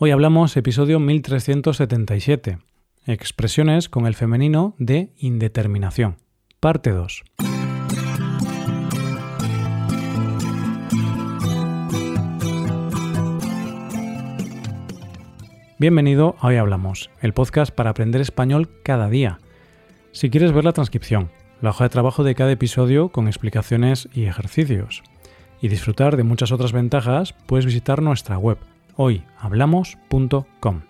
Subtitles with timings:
[0.00, 2.58] Hoy hablamos episodio 1377,
[3.06, 6.18] expresiones con el femenino de indeterminación,
[6.60, 7.24] parte 2.
[15.80, 19.40] Bienvenido a Hoy Hablamos, el podcast para aprender español cada día.
[20.12, 24.26] Si quieres ver la transcripción, la hoja de trabajo de cada episodio con explicaciones y
[24.26, 25.02] ejercicios,
[25.60, 28.58] y disfrutar de muchas otras ventajas, puedes visitar nuestra web
[28.98, 30.80] hoyhablamos.com.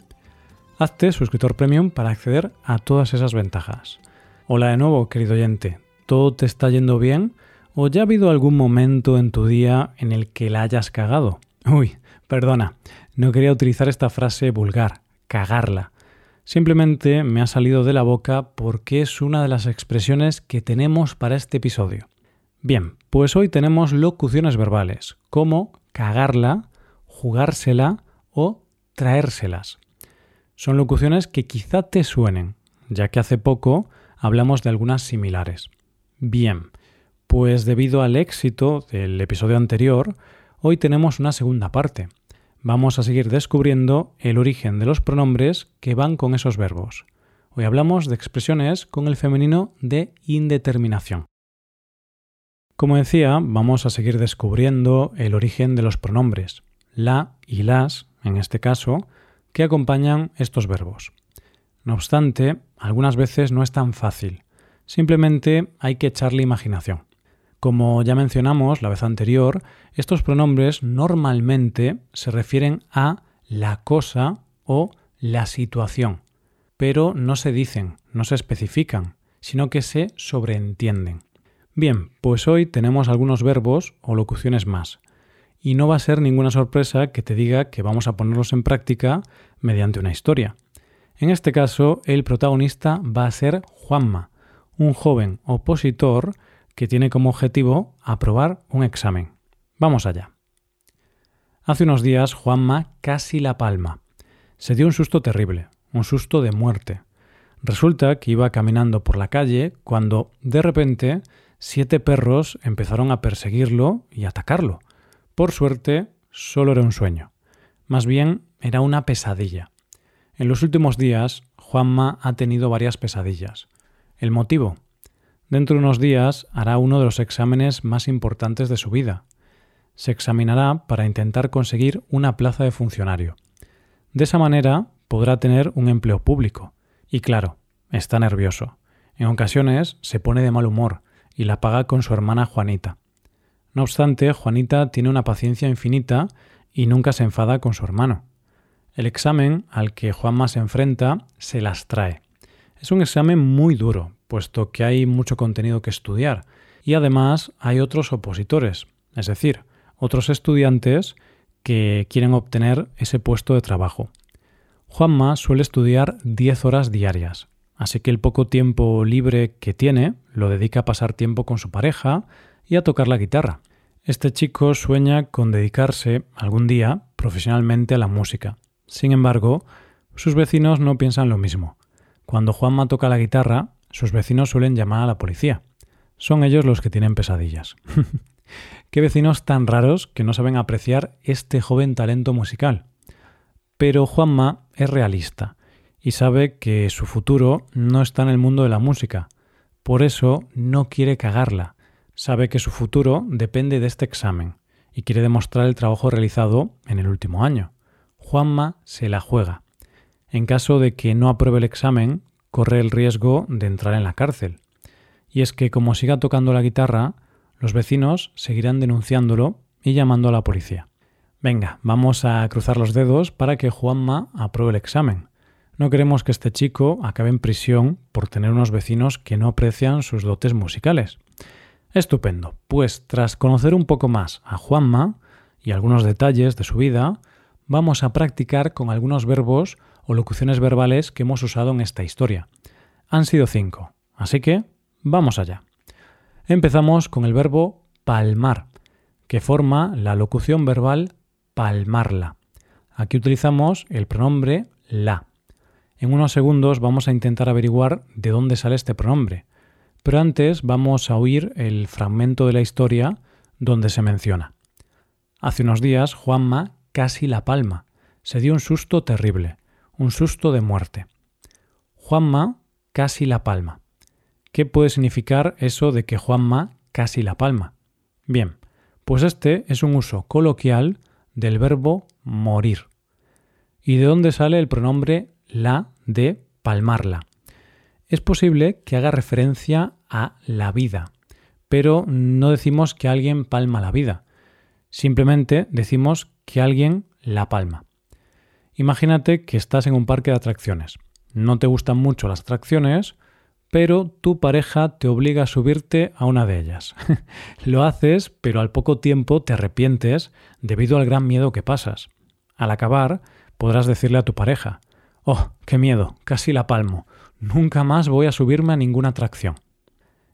[0.79, 4.01] Hazte suscriptor premium para acceder a todas esas ventajas.
[4.47, 5.79] Hola de nuevo, querido oyente.
[6.07, 7.35] ¿Todo te está yendo bien?
[7.75, 11.39] ¿O ya ha habido algún momento en tu día en el que la hayas cagado?
[11.67, 12.77] Uy, perdona,
[13.15, 15.93] no quería utilizar esta frase vulgar, cagarla.
[16.45, 21.15] Simplemente me ha salido de la boca porque es una de las expresiones que tenemos
[21.15, 22.09] para este episodio.
[22.63, 26.71] Bien, pues hoy tenemos locuciones verbales, como cagarla,
[27.19, 28.63] jugársela o
[28.95, 29.81] traérselas.
[30.55, 32.55] Son locuciones que quizá te suenen,
[32.89, 35.69] ya que hace poco hablamos de algunas similares.
[36.21, 36.71] Bien,
[37.27, 40.15] pues debido al éxito del episodio anterior,
[40.61, 42.09] hoy tenemos una segunda parte,
[42.63, 47.05] vamos a seguir descubriendo el origen de los pronombres que van con esos verbos.
[47.51, 51.27] Hoy hablamos de expresiones con el femenino de indeterminación.
[52.77, 56.63] Como decía, vamos a seguir descubriendo el origen de los pronombres,
[56.99, 59.07] la y las, en este caso,
[59.53, 61.13] que acompañan estos verbos.
[61.85, 64.43] No obstante, algunas veces no es tan fácil,
[64.85, 67.05] simplemente hay que echarle imaginación.
[67.61, 69.63] Como ya mencionamos la vez anterior,
[69.95, 76.23] estos pronombres normalmente se refieren a la cosa o la situación,
[76.77, 81.21] pero no se dicen, no se especifican, sino que se sobreentienden.
[81.77, 84.99] Bien, pues hoy tenemos algunos verbos o locuciones más,
[85.61, 88.63] y no va a ser ninguna sorpresa que te diga que vamos a ponerlos en
[88.63, 89.23] práctica
[89.61, 90.57] mediante una historia.
[91.17, 94.31] En este caso, el protagonista va a ser Juanma,
[94.77, 96.35] un joven opositor
[96.75, 99.33] que tiene como objetivo aprobar un examen.
[99.79, 100.31] Vamos allá.
[101.65, 104.01] Hace unos días Juanma casi la palma.
[104.59, 107.03] Se dio un susto terrible, un susto de muerte.
[107.63, 111.23] Resulta que iba caminando por la calle cuando, de repente,
[111.59, 114.79] siete perros empezaron a perseguirlo y atacarlo.
[115.39, 117.31] Por suerte, solo era un sueño.
[117.87, 119.71] Más bien, era una pesadilla.
[120.35, 123.69] En los últimos días, Juanma ha tenido varias pesadillas.
[124.17, 124.75] ¿El motivo?
[125.49, 129.27] Dentro de unos días hará uno de los exámenes más importantes de su vida.
[129.95, 133.37] Se examinará para intentar conseguir una plaza de funcionario.
[134.13, 136.75] De esa manera podrá tener un empleo público.
[137.09, 137.59] Y claro,
[137.93, 138.79] está nervioso.
[139.15, 141.03] En ocasiones se pone de mal humor
[141.33, 142.99] y la paga con su hermana Juanita.
[143.79, 146.27] No obstante, Juanita tiene una paciencia infinita
[146.73, 148.25] y nunca se enfada con su hermano.
[148.93, 152.21] El examen al que Juanma se enfrenta se las trae.
[152.81, 156.45] Es un examen muy duro, puesto que hay mucho contenido que estudiar
[156.83, 159.61] y además hay otros opositores, es decir,
[159.97, 161.15] otros estudiantes
[161.63, 164.11] que quieren obtener ese puesto de trabajo.
[164.89, 167.47] Juanma suele estudiar 10 horas diarias,
[167.77, 171.71] así que el poco tiempo libre que tiene lo dedica a pasar tiempo con su
[171.71, 172.27] pareja
[172.67, 173.61] y a tocar la guitarra.
[174.09, 178.57] Este chico sueña con dedicarse algún día profesionalmente a la música.
[178.87, 179.67] Sin embargo,
[180.17, 181.77] sus vecinos no piensan lo mismo.
[182.25, 185.61] Cuando Juanma toca la guitarra, sus vecinos suelen llamar a la policía.
[186.17, 187.77] Son ellos los que tienen pesadillas.
[188.91, 192.87] Qué vecinos tan raros que no saben apreciar este joven talento musical.
[193.77, 195.59] Pero Juanma es realista
[196.01, 199.29] y sabe que su futuro no está en el mundo de la música.
[199.83, 201.75] Por eso no quiere cagarla.
[202.21, 204.57] Sabe que su futuro depende de este examen
[204.93, 207.71] y quiere demostrar el trabajo realizado en el último año.
[208.17, 209.63] Juanma se la juega.
[210.29, 214.15] En caso de que no apruebe el examen, corre el riesgo de entrar en la
[214.15, 214.59] cárcel.
[215.29, 217.15] Y es que como siga tocando la guitarra,
[217.61, 220.89] los vecinos seguirán denunciándolo y llamando a la policía.
[221.41, 225.29] Venga, vamos a cruzar los dedos para que Juanma apruebe el examen.
[225.77, 230.03] No queremos que este chico acabe en prisión por tener unos vecinos que no aprecian
[230.03, 231.21] sus dotes musicales.
[231.95, 232.55] Estupendo.
[232.69, 235.15] Pues tras conocer un poco más a Juanma
[235.63, 237.21] y algunos detalles de su vida,
[237.67, 242.49] vamos a practicar con algunos verbos o locuciones verbales que hemos usado en esta historia.
[243.09, 244.65] Han sido cinco, así que
[245.03, 245.63] vamos allá.
[246.47, 248.67] Empezamos con el verbo palmar,
[249.27, 251.15] que forma la locución verbal
[251.55, 252.37] palmarla.
[252.95, 255.25] Aquí utilizamos el pronombre la.
[255.99, 259.47] En unos segundos vamos a intentar averiguar de dónde sale este pronombre,
[260.03, 263.19] pero antes vamos a oír el fragmento de la historia
[263.59, 264.55] donde se menciona.
[265.41, 267.85] Hace unos días Juanma casi la palma
[268.23, 269.57] Se dio un susto terrible,
[269.97, 271.07] un susto de muerte.
[271.95, 272.59] Juanma
[272.93, 273.81] casi la palma.
[274.53, 277.75] ¿Qué puede significar eso de que Juanma casi la palma?
[278.27, 278.57] Bien,
[279.05, 280.99] pues este es un uso coloquial
[281.35, 282.87] del verbo morir.
[283.83, 287.28] ¿Y de dónde sale el pronombre la de palmarla?
[288.09, 291.13] Es posible que haga referencia a la vida,
[291.69, 294.25] pero no decimos que alguien palma la vida.
[294.89, 297.85] Simplemente decimos que alguien la palma.
[298.75, 300.95] Imagínate que estás en un parque de atracciones.
[301.35, 303.17] No te gustan mucho las atracciones,
[303.71, 306.95] pero tu pareja te obliga a subirte a una de ellas.
[307.67, 310.33] Lo haces, pero al poco tiempo te arrepientes
[310.63, 312.09] debido al gran miedo que pasas.
[312.57, 313.21] Al acabar,
[313.59, 314.81] podrás decirle a tu pareja,
[315.25, 317.07] Oh, qué miedo, casi la palmo.
[317.41, 319.57] Nunca más voy a subirme a ninguna atracción.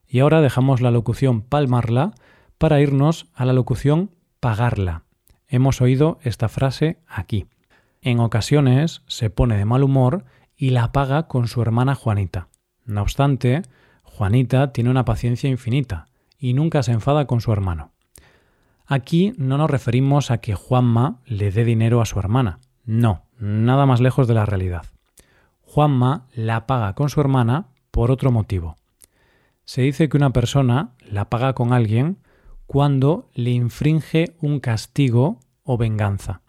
[0.06, 2.12] Y ahora dejamos la locución palmarla
[2.58, 4.10] para irnos a la locución
[4.40, 5.04] pagarla.
[5.48, 7.46] Hemos oído esta frase aquí.
[8.00, 10.24] En ocasiones se pone de mal humor
[10.56, 12.48] y la paga con su hermana Juanita.
[12.84, 13.62] No obstante,
[14.02, 16.06] Juanita tiene una paciencia infinita
[16.38, 17.92] y nunca se enfada con su hermano.
[18.86, 22.60] Aquí no nos referimos a que Juanma le dé dinero a su hermana.
[22.84, 24.84] No, nada más lejos de la realidad.
[25.74, 28.76] Juanma la paga con su hermana por otro motivo.
[29.64, 32.18] Se dice que una persona la paga con alguien
[32.68, 36.42] cuando le infringe un castigo o venganza.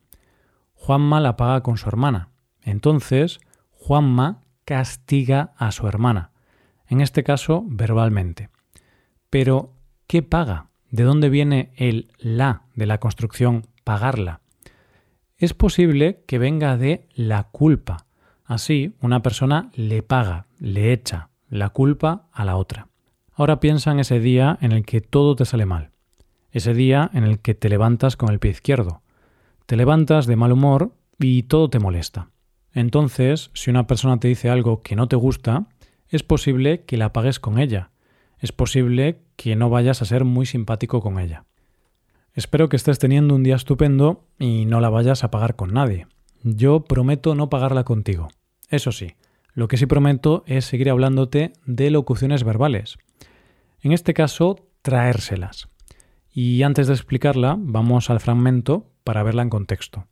[0.75, 2.29] Juanma la paga con su hermana.
[2.61, 3.39] Entonces,
[3.71, 6.29] Juanma castiga a su hermana,
[6.87, 8.51] en este caso verbalmente.
[9.31, 9.73] Pero,
[10.05, 10.67] ¿qué paga?
[10.91, 14.41] ¿De dónde viene el la de la construcción pagarla?
[15.35, 18.04] Es posible que venga de la culpa.
[18.45, 22.87] Así, una persona le paga, le echa la culpa a la otra.
[23.33, 25.91] Ahora piensa en ese día en el que todo te sale mal.
[26.51, 29.01] Ese día en el que te levantas con el pie izquierdo.
[29.65, 32.29] Te levantas de mal humor y todo te molesta.
[32.71, 35.67] Entonces, si una persona te dice algo que no te gusta,
[36.07, 37.91] es posible que la pagues con ella.
[38.39, 41.45] Es posible que no vayas a ser muy simpático con ella.
[42.33, 46.07] Espero que estés teniendo un día estupendo y no la vayas a pagar con nadie.
[46.47, 48.27] Yo prometo no pagarla contigo.
[48.69, 49.15] Eso sí,
[49.55, 52.99] lo que sí prometo es seguir hablándote de locuciones verbales.
[53.81, 55.69] En este caso, traérselas.
[56.31, 60.05] Y antes de explicarla, vamos al fragmento para verla en contexto.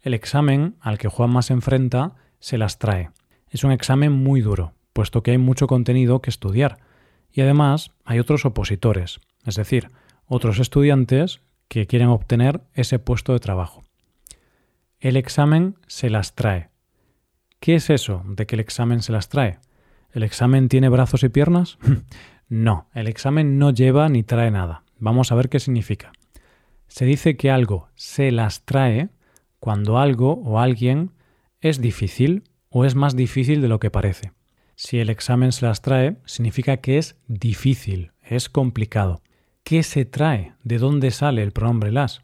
[0.00, 3.10] El examen al que Juanma se enfrenta se las trae.
[3.48, 6.78] Es un examen muy duro, puesto que hay mucho contenido que estudiar.
[7.30, 9.86] Y además hay otros opositores, es decir,
[10.26, 13.84] otros estudiantes que quieren obtener ese puesto de trabajo.
[15.00, 16.68] El examen se las trae.
[17.58, 19.58] ¿Qué es eso de que el examen se las trae?
[20.12, 21.78] ¿El examen tiene brazos y piernas?
[22.50, 24.84] no, el examen no lleva ni trae nada.
[24.98, 26.12] Vamos a ver qué significa.
[26.86, 29.08] Se dice que algo se las trae
[29.58, 31.12] cuando algo o alguien
[31.62, 34.32] es difícil o es más difícil de lo que parece.
[34.76, 39.22] Si el examen se las trae, significa que es difícil, es complicado.
[39.64, 40.52] ¿Qué se trae?
[40.62, 42.22] ¿De dónde sale el pronombre las?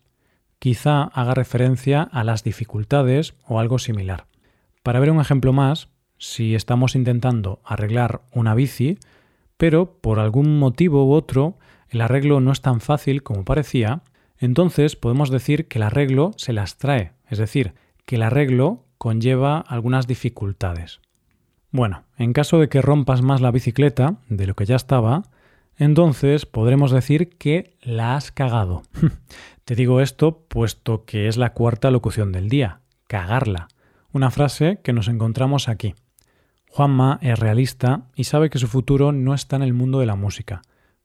[0.58, 4.26] Quizá haga referencia a las dificultades o algo similar.
[4.82, 5.88] Para ver un ejemplo más,
[6.18, 8.98] si estamos intentando arreglar una bici,
[9.56, 11.58] pero por algún motivo u otro
[11.88, 14.02] el arreglo no es tan fácil como parecía,
[14.38, 17.74] entonces podemos decir que el arreglo se las trae, es decir,
[18.04, 21.00] que el arreglo conlleva algunas dificultades.
[21.70, 25.25] Bueno, en caso de que rompas más la bicicleta de lo que ya estaba,
[25.78, 28.83] entonces podremos decir que la has cagado.
[29.64, 33.68] Te digo esto puesto que es la cuarta locución del día, cagarla,
[34.12, 35.95] una frase que nos encontramos aquí.
[36.71, 40.16] Juanma es realista y sabe que su futuro no está en el mundo de la
[40.16, 40.62] música,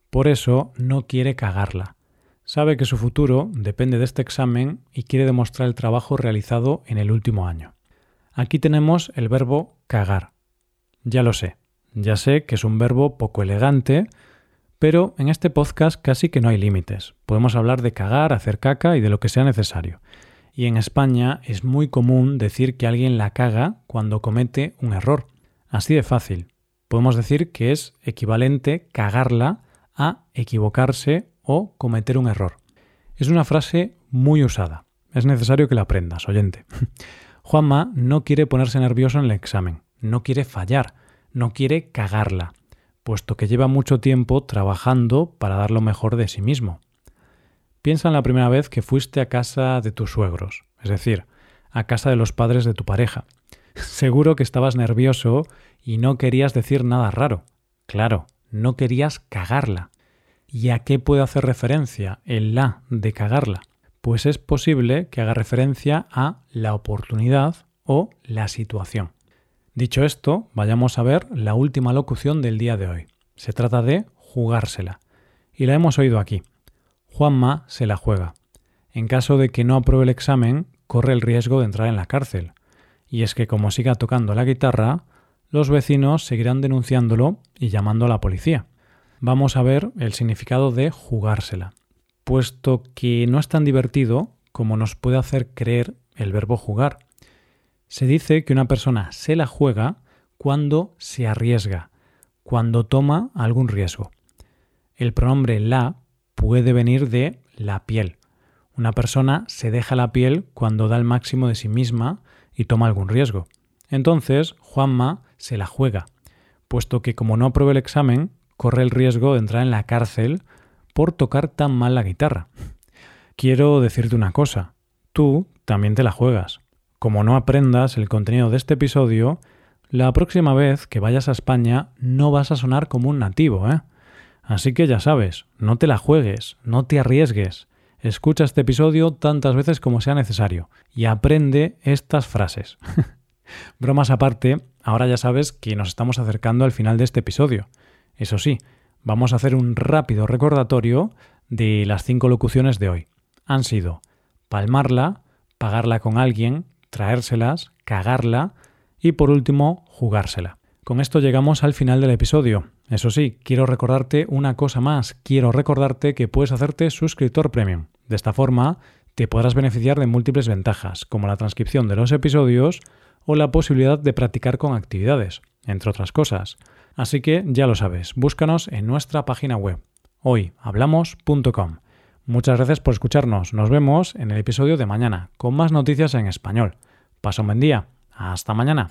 [0.10, 1.96] por eso no quiere cagarla.
[2.44, 6.98] Sabe que su futuro depende de este examen y quiere demostrar el trabajo realizado en
[6.98, 7.75] el último año.
[8.34, 10.32] Aquí tenemos el verbo cagar.
[11.04, 11.56] Ya lo sé,
[11.94, 14.08] ya sé que es un verbo poco elegante,
[14.82, 17.14] pero en este podcast casi que no hay límites.
[17.28, 20.02] Podemos hablar de cagar, hacer caca y de lo que sea necesario.
[20.56, 25.28] Y en España es muy común decir que alguien la caga cuando comete un error.
[25.70, 26.48] Así de fácil.
[26.88, 29.62] Podemos decir que es equivalente cagarla
[29.94, 32.58] a equivocarse o cometer un error.
[33.18, 34.86] Es una frase muy usada.
[35.14, 36.66] Es necesario que la aprendas, oyente.
[37.44, 40.96] Juanma no quiere ponerse nervioso en el examen, no quiere fallar,
[41.34, 42.54] no quiere cagarla,
[43.03, 46.79] puesto que lleva mucho tiempo trabajando para dar lo mejor de sí mismo.
[47.81, 51.25] Piensa en la primera vez que fuiste a casa de tus suegros, es decir,
[51.72, 53.25] a casa de los padres de tu pareja.
[53.75, 55.48] Seguro que estabas nervioso
[55.81, 57.43] y no querías decir nada raro.
[57.88, 59.89] Claro, no querías cagarla.
[60.48, 63.62] ¿Y a qué puede hacer referencia el la de cagarla?
[64.01, 69.12] pues es posible que haga referencia a la oportunidad o la situación.
[69.74, 73.08] Dicho esto, vayamos a ver la última locución del día de hoy.
[73.36, 75.00] Se trata de jugársela.
[75.54, 76.44] Y la hemos oído aquí.
[77.08, 78.34] Juanma se la juega.
[78.92, 82.06] En caso de que no apruebe el examen, corre el riesgo de entrar en la
[82.06, 82.51] cárcel.
[83.08, 85.06] Y es que como siga tocando la guitarra,
[85.50, 88.66] los vecinos seguirán denunciándolo y llamando a la policía.
[89.22, 91.74] Vamos a ver el significado de jugársela,
[92.25, 97.00] puesto que no es tan divertido como nos puede hacer creer el verbo jugar.
[97.91, 99.98] Se dice que una persona se la juega
[100.38, 101.89] cuando se arriesga,
[102.41, 104.12] cuando toma algún riesgo.
[104.95, 105.98] El pronombre la
[106.33, 108.15] puede venir de la piel.
[108.77, 112.21] Una persona se deja la piel cuando da el máximo de sí misma
[112.53, 113.45] y toma algún riesgo.
[113.89, 116.05] Entonces, Juanma se la juega,
[116.69, 120.43] puesto que como no apruebe el examen, corre el riesgo de entrar en la cárcel
[120.93, 122.48] por tocar tan mal la guitarra.
[123.36, 124.75] Quiero decirte una cosa,
[125.12, 126.61] tú también te la juegas.
[127.01, 129.39] Como no aprendas el contenido de este episodio,
[129.89, 133.81] la próxima vez que vayas a España no vas a sonar como un nativo, ¿eh?
[134.43, 137.67] Así que ya sabes, no te la juegues, no te arriesgues.
[138.01, 142.77] Escucha este episodio tantas veces como sea necesario y aprende estas frases.
[143.79, 147.67] Bromas aparte, ahora ya sabes que nos estamos acercando al final de este episodio.
[148.15, 148.60] Eso sí,
[149.01, 151.10] vamos a hacer un rápido recordatorio
[151.50, 153.08] de las cinco locuciones de hoy.
[153.48, 154.01] Han sido
[154.50, 155.24] palmarla,
[155.58, 158.53] pagarla con alguien, traérselas, cagarla
[159.00, 160.60] y por último jugársela.
[160.83, 162.67] Con esto llegamos al final del episodio.
[162.89, 165.15] Eso sí, quiero recordarte una cosa más.
[165.24, 167.88] Quiero recordarte que puedes hacerte suscriptor premium.
[168.07, 168.79] De esta forma,
[169.15, 172.79] te podrás beneficiar de múltiples ventajas, como la transcripción de los episodios
[173.25, 176.57] o la posibilidad de practicar con actividades, entre otras cosas.
[176.95, 179.79] Así que ya lo sabes, búscanos en nuestra página web,
[180.19, 181.77] hoyhablamos.com.
[182.25, 183.54] Muchas gracias por escucharnos.
[183.54, 186.75] Nos vemos en el episodio de mañana, con más noticias en español.
[187.20, 187.88] Pasa un buen día.
[188.12, 188.88] Hasta mañana.